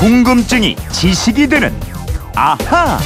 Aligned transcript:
궁금증이 0.00 0.76
지식이 0.92 1.46
되는 1.46 1.78
아하. 2.34 2.98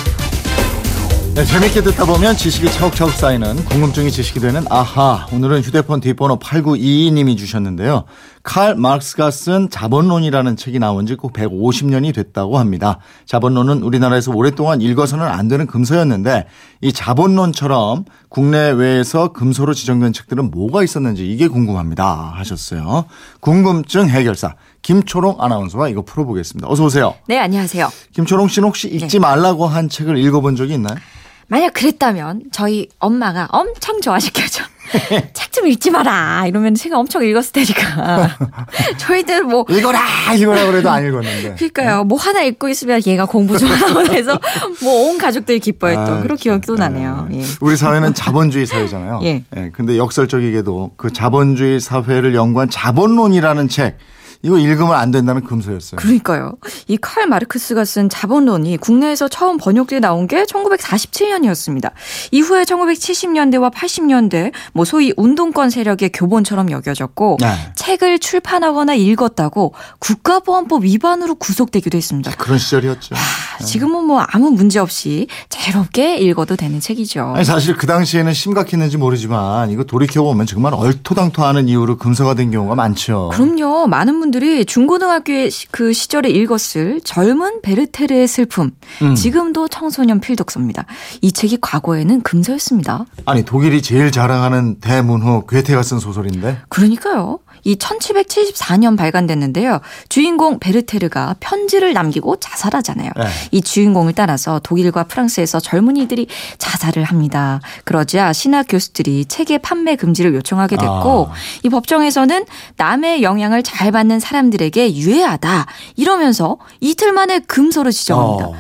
네, 1.35 1.45
재밌게 1.45 1.83
듣다 1.83 2.05
보면 2.05 2.37
지식이 2.37 2.71
차곡차곡 2.71 3.15
쌓이는 3.15 3.65
궁금증이 3.65 4.13
지식이 4.13 4.39
되는 4.39 4.65
아하. 4.71 5.27
오늘은 5.33 5.63
휴대폰 5.63 6.01
뒷번호 6.01 6.39
8922님이 6.39 7.37
주셨는데요. 7.37 8.05
칼 8.45 8.75
마르크스가 8.77 9.31
쓴 9.31 9.71
자본론이라는 9.71 10.57
책이 10.57 10.79
나온 10.79 11.07
지 11.07 11.17
꼭 11.17 11.33
150년이 11.33 12.15
됐다고 12.15 12.59
합니다. 12.59 12.99
자본론은 13.25 13.83
우리나라에서 13.83 14.33
오랫동안 14.33 14.83
읽어서는 14.83 15.25
안 15.25 15.49
되는 15.49 15.67
금서였는데 15.67 16.47
이 16.83 16.93
자본론처럼 16.93 18.05
국내외에서 18.29 19.33
금소로 19.33 19.73
지정된 19.73 20.13
책들은 20.13 20.51
뭐가 20.51 20.85
있었는지 20.85 21.27
이게 21.27 21.49
궁금합니다 21.49 22.35
하셨어요. 22.37 23.07
궁금증 23.41 24.09
해결사 24.11 24.57
김초롱 24.83 25.37
아나운서와 25.41 25.89
이거 25.89 26.03
풀어보겠습니다. 26.03 26.69
어서 26.69 26.85
오세요. 26.85 27.15
네, 27.27 27.39
안녕하세요. 27.39 27.89
김초롱 28.13 28.49
씨는 28.49 28.69
혹시 28.69 28.89
읽지 28.89 29.21
말라고 29.21 29.67
한 29.67 29.89
책을 29.89 30.19
읽어본 30.19 30.57
적이 30.57 30.75
있나요? 30.75 30.97
만약 31.49 31.73
그랬다면 31.73 32.43
저희 32.53 32.89
엄마가 32.99 33.49
엄청 33.51 34.03
좋아시켜죠. 34.03 34.65
책 35.33 35.55
좀 35.55 35.69
읽지 35.69 35.91
마라. 35.91 36.47
이러면 36.49 36.75
제가 36.75 36.99
엄청 36.99 37.25
읽었을 37.25 37.53
테니까. 37.53 38.37
저희들 38.99 39.45
뭐 39.45 39.65
읽어라 39.69 40.01
읽어라 40.37 40.67
그래도 40.67 40.91
안 40.91 41.07
읽었는데. 41.07 41.55
그러니까요. 41.55 42.03
뭐 42.05 42.19
하나 42.19 42.43
읽고 42.43 42.69
있으면 42.69 43.01
얘가 43.07 43.25
공부 43.25 43.57
좀 43.57 43.69
하고 43.71 44.01
해서 44.13 44.39
뭐 44.83 45.05
온 45.05 45.19
가족들이 45.19 45.61
기뻐했던 45.61 46.19
아, 46.19 46.23
그런 46.23 46.37
기억도 46.37 46.75
나네요. 46.75 47.29
예. 47.35 47.43
우리 47.61 47.77
사회는 47.77 48.15
자본주의 48.15 48.67
사회잖아요. 48.67 49.21
예. 49.25 49.45
근데 49.73 49.97
역설적이게도 49.97 50.93
그 50.97 51.13
자본주의 51.13 51.79
사회를 51.79 52.35
연구한 52.35 52.69
자본론이라는 52.69 53.69
책 53.69 53.99
이거 54.45 54.59
읽으면 54.59 54.93
안 54.95 55.11
된다는 55.11 55.43
금소였어요. 55.43 55.97
그러니까요. 55.99 56.53
이 56.87 56.99
칼 57.01 57.27
마르크스가 57.27 57.85
쓴 57.85 58.09
자본론이 58.09 58.77
국내에서 58.77 59.29
처음 59.29 59.57
번역돼 59.57 60.01
나온 60.01 60.27
게 60.27 60.45
1947년이었습니다. 60.45 61.91
이후에 62.31 62.65
1970년대와 62.65 63.73
80년대 63.73 64.53
뭐 64.73 64.85
소위 64.85 65.13
운동권 65.17 65.71
세력의 65.71 66.11
교본처럼 66.13 66.71
여겨졌고 66.71 67.39
네. 67.41 67.73
책을 67.75 68.19
출판하거나 68.19 68.95
읽었다고 68.95 69.75
국가보안법 69.99 70.85
위반으로 70.85 71.35
구속되기도 71.37 71.97
했습니다. 71.97 72.31
그런 72.37 72.59
시절이었죠. 72.59 73.15
아, 73.15 73.65
지금은 73.65 74.05
뭐 74.05 74.21
아무 74.29 74.51
문제 74.51 74.79
없이 74.79 75.27
자유롭게 75.49 76.17
읽어도 76.19 76.57
되는 76.57 76.81
책이죠. 76.81 77.33
아니 77.37 77.45
사실 77.45 77.77
그 77.77 77.87
당시에는 77.87 78.33
심각했는지 78.33 78.97
모르지만 78.99 79.71
이거 79.71 79.85
돌이켜 79.85 80.23
보면 80.23 80.47
정말 80.47 80.75
얼토당토하는 80.75 81.69
이유로 81.69 81.97
금서가 81.97 82.35
된 82.35 82.51
경우가 82.51 82.75
많죠. 82.75 83.31
그럼요. 83.33 83.87
많은 83.87 84.21
분들 84.21 84.34
이 84.43 84.65
중고등학교의 84.65 85.51
시- 85.51 85.69
그 85.71 85.93
시절에 85.93 86.29
읽었을 86.31 87.01
젊은 87.05 87.61
베르테르의 87.63 88.27
슬픔. 88.27 88.73
음. 89.03 89.15
지금도 89.15 89.69
청소년 89.69 90.21
필독서입니다. 90.21 90.87
이 91.23 91.31
책이 91.33 91.59
과거에는 91.61 92.23
금서였습니다. 92.23 93.05
아니 93.27 93.45
독일이 93.45 93.81
제일 93.83 94.11
자랑하는 94.11 94.81
대문호 94.81 95.47
괴테가 95.47 95.83
쓴 95.83 95.99
소설인데 95.99 96.59
그러니까요. 96.69 97.39
이 97.65 97.77
1774년 97.77 98.97
발간됐는데요. 98.97 99.81
주인공 100.09 100.59
베르테르가 100.59 101.37
편지를 101.41 101.93
남기고 101.93 102.37
자살하잖아요. 102.37 103.11
네. 103.17 103.25
이 103.51 103.63
주인공을 103.63 104.13
따라서 104.13 104.61
독일과 104.63 105.05
프랑스에서 105.05 105.61
젊은이들이 105.61 106.29
자살을 106.59 107.05
합니다. 107.05 107.61
그러자 107.85 108.33
신학 108.33 108.67
교수들이 108.69 109.25
책의 109.25 109.61
판매 109.61 109.97
금지를 109.97 110.35
요청하게 110.35 110.77
됐고 110.77 111.29
아. 111.31 111.35
이 111.63 111.69
법정에서는 111.69 112.45
남의 112.77 113.23
영향을 113.23 113.63
잘 113.63 113.91
받는 113.93 114.21
사람들에게 114.21 114.97
유해하다 114.97 115.67
이러면서 115.97 116.59
이틀 116.81 117.13
만에 117.13 117.41
금서로 117.41 117.91
지정합니다. 117.91 118.49
어. 118.49 118.55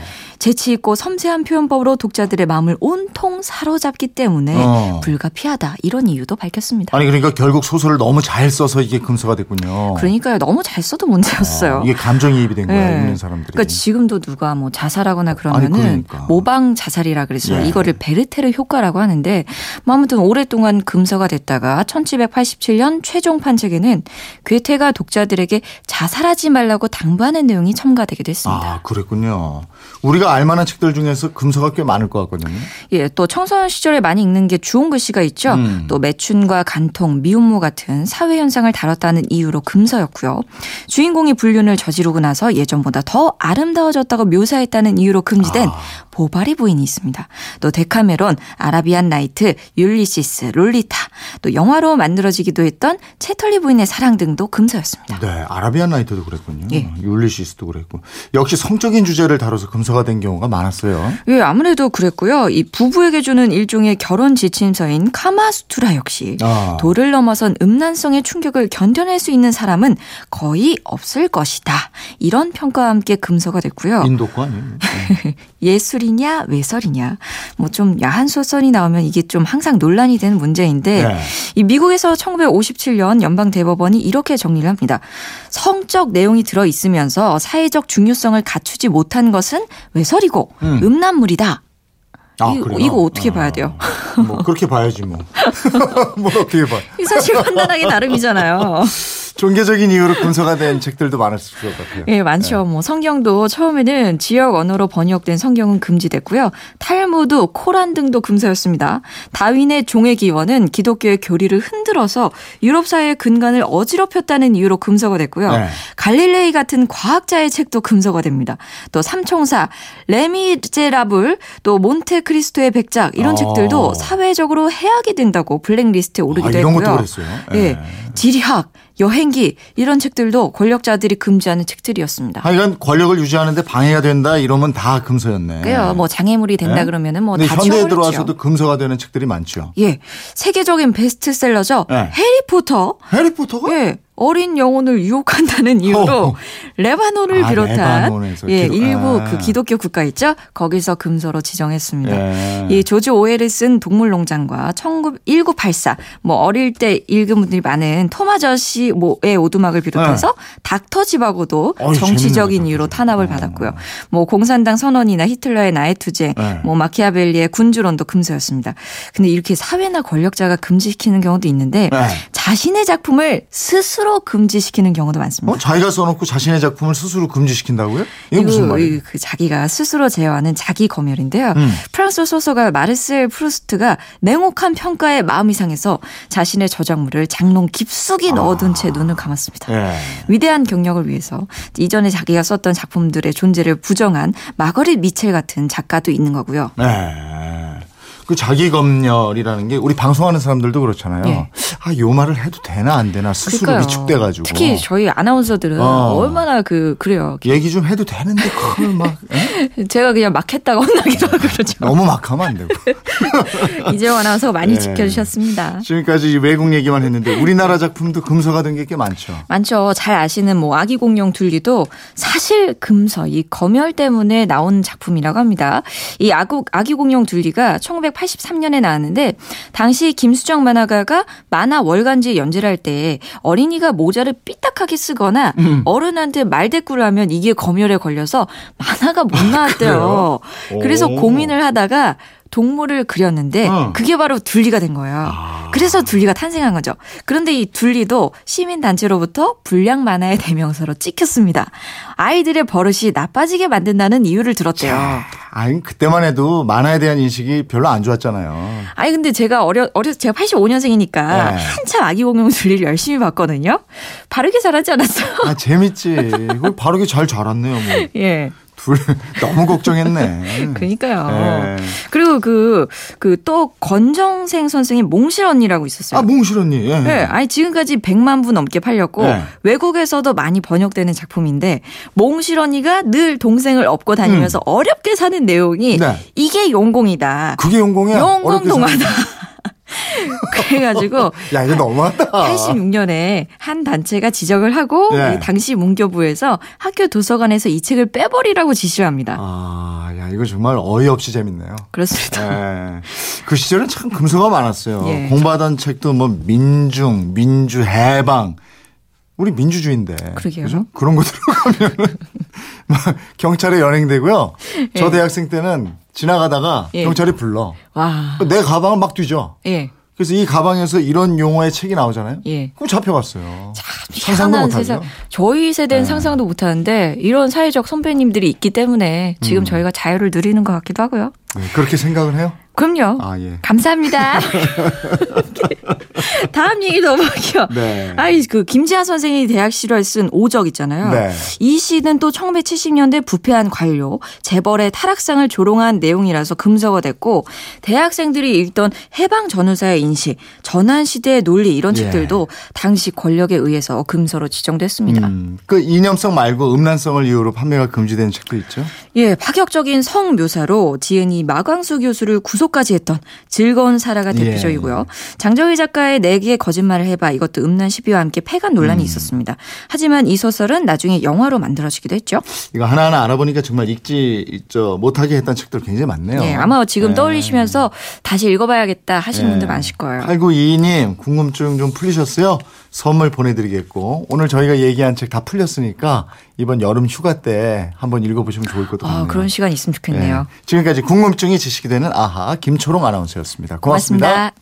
재치 0.44 0.72
있고 0.72 0.94
섬세한 0.94 1.44
표현법으로 1.44 1.96
독자들의 1.96 2.44
마음을 2.44 2.76
온통 2.78 3.40
사로잡기 3.40 4.08
때문에 4.08 4.54
어. 4.54 5.00
불가피하다 5.02 5.76
이런 5.82 6.06
이유도 6.06 6.36
밝혔습니다. 6.36 6.94
아니 6.94 7.06
그러니까 7.06 7.32
결국 7.32 7.64
소설을 7.64 7.96
너무 7.96 8.20
잘 8.20 8.50
써서 8.50 8.82
이게 8.82 8.98
금서가 8.98 9.36
됐군요. 9.36 9.94
그러니까요. 9.94 10.36
너무 10.36 10.62
잘 10.62 10.82
써도 10.82 11.06
문제였어요. 11.06 11.76
어, 11.78 11.82
이게 11.82 11.94
감정이입이 11.94 12.54
된 12.54 12.66
거야 12.66 12.90
네. 12.90 12.96
읽는 12.98 13.16
사람들이. 13.16 13.52
그러니까 13.54 13.72
지금도 13.72 14.18
누가 14.18 14.54
뭐 14.54 14.68
자살하거나 14.68 15.32
그러면은 15.32 15.80
그러니까. 15.80 16.26
모방 16.28 16.74
자살이라 16.74 17.24
그랬어요. 17.24 17.62
예. 17.62 17.66
이거를 17.66 17.94
베르테르 17.98 18.50
효과라고 18.50 18.98
하는데 18.98 19.46
뭐 19.84 19.94
아무튼 19.94 20.18
오랫동안 20.18 20.82
금서가 20.84 21.26
됐다가 21.26 21.84
1787년 21.84 23.00
최종 23.02 23.40
판책에는 23.40 24.02
괴테가 24.44 24.92
독자들에게 24.92 25.62
자살하지 25.86 26.50
말라고 26.50 26.88
당부하는 26.88 27.46
내용이 27.46 27.72
첨가되기도 27.72 28.28
했습니다. 28.28 28.74
아 28.74 28.80
그랬군요. 28.82 29.62
우리가 30.02 30.33
알만한 30.34 30.66
책들 30.66 30.94
중에서 30.94 31.32
금서가 31.32 31.72
꽤 31.72 31.84
많을 31.84 32.08
것 32.08 32.20
같거든요. 32.22 32.56
예, 32.92 33.08
또 33.08 33.26
청소년 33.26 33.68
시절에 33.68 34.00
많이 34.00 34.22
읽는 34.22 34.48
게 34.48 34.58
주홍 34.58 34.90
글씨가 34.90 35.22
있죠. 35.22 35.54
음. 35.54 35.86
또 35.88 35.98
매춘과 35.98 36.64
간통, 36.64 37.22
미움모 37.22 37.60
같은 37.60 38.04
사회 38.04 38.38
현상을 38.38 38.70
다뤘다는 38.72 39.22
이유로 39.30 39.60
금서였고요. 39.62 40.42
주인공이 40.88 41.34
불륜을 41.34 41.76
저지르고 41.76 42.20
나서 42.20 42.54
예전보다 42.54 43.02
더 43.04 43.34
아름다워졌다고 43.38 44.26
묘사했다는 44.26 44.98
이유로 44.98 45.22
금지된 45.22 45.68
아. 45.68 45.74
보바리 46.14 46.54
부인이 46.54 46.80
있습니다. 46.80 47.26
또 47.60 47.70
데카메론, 47.72 48.36
아라비안 48.56 49.08
나이트, 49.08 49.54
율리시스, 49.76 50.52
롤리타, 50.54 50.96
또 51.42 51.54
영화로 51.54 51.96
만들어지기도 51.96 52.62
했던 52.62 52.98
채털리 53.18 53.58
부인의 53.58 53.84
사랑 53.86 54.16
등도 54.16 54.46
금서였습니다. 54.46 55.18
네, 55.18 55.44
아라비안 55.48 55.90
나이트도 55.90 56.24
그랬군요. 56.24 56.68
예. 56.72 56.88
율리시스도 57.02 57.66
그랬고. 57.66 58.00
역시 58.32 58.56
성적인 58.56 59.04
주제를 59.04 59.38
다뤄서 59.38 59.70
금서가 59.70 60.04
된 60.04 60.20
경우가 60.20 60.46
많았어요. 60.46 61.12
예, 61.28 61.40
아무래도 61.40 61.88
그랬고요. 61.88 62.48
이 62.48 62.62
부부에게 62.62 63.20
주는 63.20 63.50
일종의 63.50 63.96
결혼 63.96 64.36
지침서인 64.36 65.10
카마수트라 65.10 65.96
역시 65.96 66.38
아. 66.42 66.76
도를 66.80 67.10
넘어선 67.10 67.56
음란성의 67.60 68.22
충격을 68.22 68.68
견뎌낼 68.70 69.18
수 69.18 69.32
있는 69.32 69.50
사람은 69.50 69.96
거의 70.30 70.78
없을 70.84 71.26
것이다. 71.26 71.74
이런 72.20 72.52
평가와 72.52 72.88
함께 72.88 73.16
금서가 73.16 73.60
됐고요. 73.60 74.04
인도 74.06 74.28
거 74.28 74.44
아니에요? 74.44 74.62
네. 76.04 76.14
예술이냐 76.14 76.44
외설이냐 76.48 77.16
뭐 77.56 77.68
좀 77.74 78.00
야한 78.00 78.28
소설이 78.28 78.70
나오면 78.70 79.02
이게 79.02 79.22
좀 79.22 79.42
항상 79.44 79.78
논란이 79.78 80.18
되는 80.18 80.38
문제인데 80.38 81.08
네. 81.08 81.20
이 81.56 81.64
미국에서 81.64 82.12
1957년 82.12 83.20
연방 83.22 83.50
대법원이 83.50 83.98
이렇게 83.98 84.36
정리를 84.36 84.68
합니다. 84.68 85.00
성적 85.50 86.12
내용이 86.12 86.44
들어 86.44 86.66
있으면서 86.66 87.38
사회적 87.40 87.88
중요성을 87.88 88.40
갖추지 88.42 88.88
못한 88.88 89.32
것은 89.32 89.66
외설이고 89.94 90.50
음. 90.62 90.80
음. 90.82 91.00
란물이다 91.00 91.62
아, 92.40 92.52
이거-? 92.56 92.78
이거 92.78 92.96
어떻게 93.02 93.30
아. 93.30 93.32
봐야 93.32 93.50
돼요? 93.50 93.74
뭐 94.26 94.38
그렇게 94.38 94.66
봐야지 94.66 95.02
뭐. 95.02 95.18
뭐 96.16 96.28
어떻게 96.28 96.64
봐. 96.64 96.76
이 97.00 97.04
사실 97.04 97.34
판단하기 97.42 97.86
나름이잖아요. 97.86 98.84
종교적인 99.36 99.90
이유로 99.90 100.14
금서가 100.14 100.56
된 100.56 100.80
책들도 100.80 101.18
많았을 101.18 101.58
것 101.58 101.76
같아요. 101.76 102.04
예, 102.08 102.22
많죠. 102.22 102.64
뭐 102.64 102.82
성경도 102.82 103.48
처음에는 103.48 104.18
지역 104.18 104.54
언어로 104.54 104.86
번역된 104.86 105.38
성경은 105.38 105.80
금지됐고요. 105.80 106.50
탈무드, 106.78 107.48
코란 107.52 107.94
등도 107.94 108.20
금서였습니다. 108.20 109.00
다윈의 109.32 109.84
종의 109.86 110.16
기원은 110.16 110.66
기독교의 110.68 111.18
교리를 111.18 111.58
흔들어서 111.58 112.30
유럽 112.62 112.86
사회의 112.86 113.16
근간을 113.16 113.64
어지럽혔다는 113.66 114.54
이유로 114.54 114.76
금서가 114.76 115.18
됐고요. 115.18 115.50
네. 115.50 115.68
갈릴레이 115.96 116.52
같은 116.52 116.86
과학자의 116.86 117.50
책도 117.50 117.80
금서가 117.80 118.22
됩니다. 118.22 118.56
또 118.92 119.02
삼총사, 119.02 119.68
레미제라블, 120.06 121.38
또 121.64 121.78
몬테크리스토의 121.78 122.70
백작 122.70 123.16
이런 123.16 123.32
어. 123.32 123.34
책들도 123.34 123.94
사회적으로 123.94 124.70
해악이 124.70 125.14
된다고 125.14 125.60
블랙리스트에 125.60 126.22
오르기도 126.22 126.56
아, 126.56 126.60
이런 126.60 126.72
했고요. 126.72 126.84
것도 126.84 126.96
그랬어요? 126.96 127.26
예. 127.54 127.58
예. 127.58 127.78
지리학, 128.14 128.70
여행기 129.00 129.56
이런 129.76 129.98
책들도 129.98 130.52
권력자들이 130.52 131.16
금지하는 131.16 131.66
책들이었습니다. 131.66 132.40
하여간 132.40 132.78
권력을 132.78 133.18
유지하는데 133.18 133.62
방해가 133.62 134.00
된다 134.00 134.36
이러면 134.38 134.72
다 134.72 135.02
금서였네. 135.02 135.62
그래요. 135.62 135.94
뭐 135.96 136.06
장애물이 136.08 136.56
된다 136.56 136.76
네? 136.76 136.84
그러면은 136.84 137.22
뭐 137.24 137.36
근데 137.36 137.48
다 137.48 137.56
현대에. 137.56 137.88
들어와서도 137.88 138.36
금서가 138.36 138.76
되는 138.76 138.96
책들이 138.98 139.26
많죠. 139.26 139.72
예, 139.78 139.98
세계적인 140.34 140.92
베스트셀러죠. 140.92 141.86
네. 141.88 142.10
해리포터. 142.12 142.98
해리포터가? 143.12 143.72
예, 143.72 143.96
어린 144.16 144.58
영혼을 144.58 145.00
유혹한다는 145.02 145.80
이유로 145.80 146.12
어. 146.28 146.34
레바논을 146.76 147.44
아, 147.44 147.48
비롯한 147.48 148.02
레바논에서 148.04 148.48
예, 148.48 148.68
기록- 148.68 148.74
일부 148.76 149.20
아. 149.20 149.24
그 149.24 149.38
기독교 149.38 149.76
국가 149.76 150.04
있죠. 150.04 150.34
거기서 150.54 150.94
금서로 150.94 151.40
지정했습니다. 151.40 152.16
예. 152.16 152.66
이 152.70 152.84
조지 152.84 153.10
오웰이 153.10 153.48
쓴 153.48 153.80
동물농장과 153.80 154.72
1984, 154.72 155.96
뭐 156.22 156.36
어릴 156.36 156.72
때 156.72 157.00
읽은 157.08 157.34
분들이 157.36 157.60
많은 157.60 158.08
토마저씨 158.10 158.92
뭐의 158.92 159.36
오두막을 159.36 159.80
비롯해서 159.80 160.34
닥터 160.62 161.02
집하고도 161.04 161.74
네. 161.78 161.84
어이, 161.84 161.94
정치적인 161.96 162.58
재밌네, 162.58 162.70
이유로. 162.70 162.86
탄압을 162.86 163.24
어. 163.24 163.28
받았고요. 163.28 163.72
뭐 164.10 164.24
공산당 164.26 164.76
선언이나 164.76 165.26
히틀러의 165.26 165.72
나의 165.72 165.94
투쟁, 165.96 166.34
네. 166.36 166.60
뭐 166.62 166.76
마키아벨리의 166.76 167.48
군주론도 167.48 168.04
금서였습니다. 168.04 168.74
근데 169.14 169.28
이렇게 169.28 169.54
사회나 169.56 170.02
권력자가 170.02 170.56
금지시키는 170.56 171.20
경우도 171.20 171.48
있는데 171.48 171.88
네. 171.90 172.08
자신의 172.32 172.84
작품을 172.84 173.42
스스로 173.50 174.03
스스로 174.04 174.20
금지시키는 174.20 174.92
경우도 174.92 175.18
많습니다. 175.18 175.54
어? 175.54 175.58
자기가 175.58 175.90
써놓고 175.90 176.26
자신의 176.26 176.60
작품을 176.60 176.94
스스로 176.94 177.26
금지시킨다고요? 177.26 178.04
이게 178.30 178.42
무슨 178.42 178.68
말이에요? 178.68 179.00
그 179.02 179.18
자기가 179.18 179.66
스스로 179.66 180.10
제어하는 180.10 180.54
자기 180.54 180.88
검열인데요. 180.88 181.54
음. 181.56 181.72
프랑스 181.90 182.26
소설가 182.26 182.70
마르셀 182.70 183.28
프루스트가 183.28 183.96
냉혹한 184.20 184.74
평가에 184.74 185.22
마음이 185.22 185.54
상해서 185.54 186.00
자신의 186.28 186.68
저작물을 186.68 187.26
장롱 187.28 187.68
깊숙이 187.72 188.32
넣어둔 188.32 188.74
채 188.74 188.90
눈을 188.90 189.14
감았습니다. 189.14 189.72
예. 189.72 189.98
위대한 190.28 190.64
경력을 190.64 191.08
위해서 191.08 191.46
이전에 191.78 192.10
자기가 192.10 192.42
썼던 192.42 192.74
작품들의 192.74 193.32
존재를 193.32 193.76
부정한 193.76 194.34
마거릿 194.56 194.98
미첼 194.98 195.32
같은 195.32 195.66
작가도 195.66 196.10
있는 196.10 196.34
거고요. 196.34 196.72
네. 196.76 197.14
그 198.26 198.34
자기 198.36 198.70
검열이라는 198.70 199.68
게 199.68 199.76
우리 199.76 199.94
방송하는 199.94 200.40
사람들도 200.40 200.80
그렇잖아요. 200.80 201.24
예. 201.26 201.50
아, 201.86 201.94
요 201.98 202.10
말을 202.12 202.42
해도 202.42 202.58
되나 202.62 202.94
안 202.94 203.12
되나 203.12 203.34
스스로 203.34 203.66
그러니까요. 203.72 203.84
위축돼가지고. 203.86 204.44
특히 204.46 204.78
저희 204.80 205.08
아나운서들은 205.08 205.78
어. 205.80 206.14
얼마나 206.16 206.62
그 206.62 206.96
그래요. 206.98 207.38
얘기 207.44 207.70
좀 207.70 207.84
해도 207.86 208.04
되는데 208.04 208.42
그걸 208.48 208.88
막 208.94 209.16
에? 209.30 209.84
제가 209.88 210.14
그냥 210.14 210.32
막 210.32 210.50
했다가 210.50 210.80
혼나기도 210.80 211.26
하고 211.26 211.38
그러죠. 211.38 211.74
너무 211.80 212.04
막 212.06 212.30
하면 212.30 212.46
안 212.46 212.54
되고. 212.56 212.68
이재용 213.92 214.16
아나운서가 214.16 214.52
많이 214.52 214.74
네. 214.74 214.78
지켜주셨습니다. 214.78 215.80
지금까지 215.84 216.32
이 216.32 216.36
외국 216.38 216.72
얘기만 216.72 217.02
했는데 217.02 217.34
우리나라 217.40 217.76
작품도 217.78 218.22
금서가 218.22 218.62
된 218.62 218.74
게 218.74 218.84
꽤 218.86 218.96
많죠. 218.96 219.34
많죠. 219.48 219.92
잘 219.94 220.14
아시는 220.16 220.56
뭐 220.56 220.76
아기 220.76 220.96
공룡 220.96 221.32
둘리도 221.32 221.86
사실 222.14 222.74
금서 222.80 223.26
이 223.26 223.44
검열 223.48 223.92
때문에 223.92 224.46
나온 224.46 224.82
작품이라고 224.82 225.38
합니다. 225.38 225.82
이 226.18 226.32
아기, 226.32 226.56
아기 226.72 226.94
공룡 226.94 227.24
둘리가 227.24 227.78
1983년에 227.78 228.80
나왔는데 228.80 229.34
당시 229.72 230.12
김수정 230.12 230.64
만화가가 230.64 231.24
만화 231.50 231.73
월간지에 231.80 232.36
연재를 232.36 232.68
할 232.68 232.76
때 232.76 233.18
어린이가 233.42 233.92
모자를 233.92 234.34
삐딱하게 234.44 234.96
쓰거나 234.96 235.54
음. 235.58 235.82
어른한테 235.86 236.44
말대꾸를 236.44 237.02
하면 237.04 237.30
이게 237.30 237.52
검열에 237.54 237.96
걸려서 237.96 238.46
만화가 238.76 239.24
못 239.24 239.42
나왔대요. 239.50 240.40
그래요? 240.68 240.80
그래서 240.82 241.06
오. 241.06 241.16
고민을 241.16 241.64
하다가 241.64 242.16
동물을 242.54 243.02
그렸는데 243.02 243.66
어. 243.66 243.92
그게 243.92 244.16
바로 244.16 244.38
둘리가 244.38 244.78
된 244.78 244.94
거예요. 244.94 245.26
아. 245.28 245.70
그래서 245.72 246.02
둘리가 246.02 246.32
탄생한 246.34 246.72
거죠. 246.72 246.94
그런데 247.24 247.52
이 247.52 247.66
둘리도 247.66 248.32
시민단체로부터 248.44 249.56
불량 249.64 250.04
만화의 250.04 250.38
대명사로 250.38 250.94
찍혔습니다. 250.94 251.66
아이들의 252.14 252.62
버릇이 252.66 253.10
나빠지게 253.12 253.66
만든다는 253.66 254.24
이유를 254.24 254.54
들었대요. 254.54 254.96
아니 255.50 255.82
그때만 255.82 256.22
해도 256.22 256.62
만화에 256.62 257.00
대한 257.00 257.18
인식이 257.18 257.64
별로 257.66 257.88
안 257.88 258.04
좋았잖아요. 258.04 258.84
아니 258.94 259.10
근데 259.10 259.32
제가 259.32 259.64
어려 259.64 259.90
어려 259.92 260.12
제가 260.12 260.32
85년생이니까 260.40 261.12
네. 261.12 261.56
한참 261.56 262.04
아기 262.04 262.22
공룡 262.22 262.50
둘리를 262.50 262.86
열심히 262.86 263.18
봤거든요. 263.18 263.80
바르게 264.30 264.60
자라지 264.60 264.92
않았어요. 264.92 265.26
아 265.46 265.54
재밌지. 265.54 266.14
이걸 266.54 266.76
바르게 266.76 267.06
잘 267.06 267.26
자랐네요. 267.26 267.74
뭐. 267.74 268.08
예. 268.14 268.52
둘 268.76 268.96
너무 269.40 269.66
걱정했네. 269.66 270.72
그러니까요. 270.74 271.28
예. 271.30 271.76
그리고 272.10 272.40
그 272.40 272.86
그 273.18 273.36
또 273.44 273.68
권정생 273.80 274.68
선생님 274.68 275.10
몽실 275.10 275.44
언니라고 275.44 275.86
있었어요. 275.86 276.18
아 276.18 276.22
몽실 276.22 276.58
언니. 276.58 276.88
예. 276.88 277.00
네, 277.00 277.24
아니 277.24 277.46
지금까지 277.46 277.98
100만 277.98 278.42
부 278.42 278.52
넘게 278.52 278.80
팔렸고 278.80 279.22
네. 279.24 279.42
외국에서도 279.62 280.32
많이 280.34 280.60
번역되는 280.60 281.12
작품인데 281.12 281.80
몽실 282.14 282.58
언니가 282.58 283.02
늘 283.02 283.38
동생을 283.38 283.86
업고 283.86 284.14
다니면서 284.14 284.60
어렵게 284.64 285.14
사는 285.16 285.44
내용이 285.44 285.96
음. 285.96 286.00
네. 286.00 286.16
이게 286.34 286.70
용공이다. 286.70 287.56
그게 287.58 287.78
용공이야. 287.78 288.18
용공 288.18 288.64
동화다. 288.66 288.94
그래가지고 290.68 291.32
사- 291.50 291.56
야 291.56 291.64
이거 291.64 291.74
너무하다. 291.76 292.30
86년에 292.30 293.46
한 293.58 293.84
단체가 293.84 294.30
지적을 294.30 294.74
하고 294.76 295.14
네. 295.14 295.34
이 295.36 295.40
당시 295.40 295.74
문교부에서 295.74 296.58
학교 296.78 297.06
도서관에서 297.06 297.68
이 297.68 297.80
책을 297.80 298.06
빼버리라고 298.12 298.74
지시를 298.74 299.06
합니다. 299.06 299.36
아, 299.38 300.12
야 300.18 300.28
이거 300.28 300.44
정말 300.44 300.76
어이없이 300.78 301.32
재밌네요. 301.32 301.76
그렇습니다. 301.90 302.96
예. 302.96 303.00
그 303.46 303.56
시절은 303.56 303.88
참 303.88 304.10
금서가 304.10 304.48
많았어요. 304.48 305.04
예. 305.06 305.28
공부하던 305.28 305.76
책도 305.76 306.12
뭐 306.12 306.28
민중, 306.44 307.34
민주, 307.34 307.82
해방. 307.82 308.56
우리 309.36 309.50
민주주의인데. 309.50 310.14
그러게요. 310.36 310.66
그죠? 310.66 310.86
그런 310.94 311.16
거 311.16 311.22
들어가면은 311.24 312.16
막 312.86 312.98
경찰에 313.36 313.80
연행되고요. 313.80 314.52
저 314.96 315.06
예. 315.06 315.10
대학생 315.10 315.48
때는 315.48 315.92
지나가다가 316.14 316.88
예. 316.94 317.04
경찰이 317.04 317.32
불러. 317.32 317.74
와. 317.92 318.38
내 318.48 318.62
가방을 318.62 318.98
막 318.98 319.14
뒤져. 319.14 319.56
예. 319.66 319.90
그래서 320.16 320.32
이 320.34 320.46
가방에서 320.46 321.00
이런 321.00 321.40
용어의 321.40 321.72
책이 321.72 321.96
나오잖아요. 321.96 322.38
예. 322.46 322.70
그럼 322.76 322.86
잡혀갔어요. 322.86 323.72
참 323.74 324.36
상상도 324.36 324.60
못하죠. 324.60 325.02
저희 325.28 325.72
세대는 325.72 326.04
네. 326.04 326.08
상상도 326.08 326.44
못하는데 326.46 327.16
이런 327.18 327.50
사회적 327.50 327.88
선배님들이 327.88 328.48
있기 328.48 328.70
때문에 328.70 329.36
지금 329.40 329.62
음. 329.62 329.64
저희가 329.64 329.90
자유를 329.90 330.30
누리는 330.32 330.62
것 330.62 330.72
같기도 330.72 331.02
하고요. 331.02 331.32
네, 331.56 331.62
그렇게 331.74 331.96
생각을 331.96 332.36
해요? 332.36 332.52
그럼요. 332.74 333.18
아, 333.20 333.38
예. 333.38 333.58
감사합니다. 333.62 334.40
다음 336.52 336.82
얘기 336.82 337.00
넘어갈게요. 337.00 337.68
네. 337.74 338.12
아이 338.16 338.42
그 338.42 338.64
김지하 338.64 339.04
선생이 339.04 339.46
대학 339.46 339.72
실화에 339.72 340.02
쓴 340.02 340.28
오적 340.32 340.66
있잖아요. 340.68 341.10
네. 341.10 341.32
이 341.60 341.78
시는 341.78 342.18
또 342.18 342.30
1970년대 342.30 343.24
부패한 343.24 343.70
관료 343.70 344.20
재벌의 344.42 344.90
타락상을 344.92 345.48
조롱한 345.48 346.00
내용이라서 346.00 346.56
금서가 346.56 347.00
됐고 347.00 347.46
대학생들이 347.82 348.58
읽던 348.58 348.90
해방 349.18 349.48
전후사의 349.48 350.00
인식, 350.00 350.36
전환 350.62 351.04
시대의 351.04 351.42
논리 351.42 351.76
이런 351.76 351.96
예. 351.96 352.02
책들도 352.02 352.48
당시 352.74 353.10
권력에 353.10 353.56
의해서 353.56 354.02
금서로 354.02 354.48
지정됐습니다. 354.48 355.26
음, 355.28 355.58
그 355.66 355.80
이념성 355.80 356.34
말고 356.34 356.74
음란성을 356.74 357.24
이유로 357.24 357.52
판매가 357.52 357.90
금지된 357.90 358.32
책도 358.32 358.56
있죠. 358.56 358.84
예, 359.16 359.36
파격적인 359.36 360.02
성 360.02 360.34
묘사로 360.34 360.98
지은이 361.00 361.44
마광수 361.44 362.00
교수를 362.00 362.40
구속 362.40 362.63
까지 362.68 362.94
했던 362.94 363.18
즐거운 363.48 363.98
사라가 363.98 364.30
예, 364.30 364.44
대표적이고요. 364.44 365.06
장정희 365.38 365.76
작가의 365.76 366.20
내게 366.20 366.56
거짓말을 366.56 367.06
해봐 367.06 367.32
이것도 367.32 367.62
음란 367.64 367.88
시비와 367.88 368.20
함께 368.20 368.40
폐간 368.40 368.74
논란이 368.74 369.02
음. 369.02 369.04
있었습니다. 369.04 369.56
하지만 369.88 370.26
이 370.26 370.36
소설은 370.36 370.84
나중에 370.84 371.22
영화로 371.22 371.58
만들어지기도 371.58 372.14
했죠. 372.14 372.40
이거 372.74 372.84
하나하나 372.84 373.22
알아보니까 373.24 373.62
정말 373.62 373.88
읽지 373.88 374.64
못하게 374.98 375.36
했던 375.36 375.54
책들 375.54 375.80
굉장히 375.80 376.06
많네요. 376.06 376.42
예, 376.42 376.54
아마 376.54 376.84
지금 376.84 377.10
네. 377.10 377.14
떠올리시면서 377.14 377.90
다시 378.22 378.50
읽어봐야겠다 378.50 379.18
하시는 379.18 379.48
예. 379.48 379.52
분들 379.52 379.68
많으실 379.68 379.96
거예요. 379.96 380.22
8922님 380.22 381.16
궁금증 381.18 381.78
좀 381.78 381.92
풀리셨어요? 381.92 382.58
선물 382.94 383.28
보내드리겠고 383.28 384.26
오늘 384.28 384.46
저희가 384.46 384.78
얘기한 384.78 385.16
책 385.16 385.28
다 385.28 385.40
풀렸으니까 385.40 386.26
이번 386.58 386.80
여름 386.80 387.06
휴가 387.06 387.40
때 387.40 387.90
한번 387.96 388.22
읽어보시면 388.22 388.68
좋을 388.68 388.86
것도 388.86 389.06
같네요. 389.06 389.24
아, 389.24 389.26
그런 389.26 389.48
시간 389.48 389.72
있으면 389.72 389.94
좋겠네요. 389.94 390.46
예. 390.48 390.64
지금까지 390.64 391.02
궁금증이 391.02 391.58
지식이 391.58 391.88
되는 391.88 392.12
아하 392.12 392.54
김초롱 392.54 393.04
아나운서였습니다. 393.04 393.78
고맙습니다. 393.78 394.26
고맙습니다. 394.28 394.60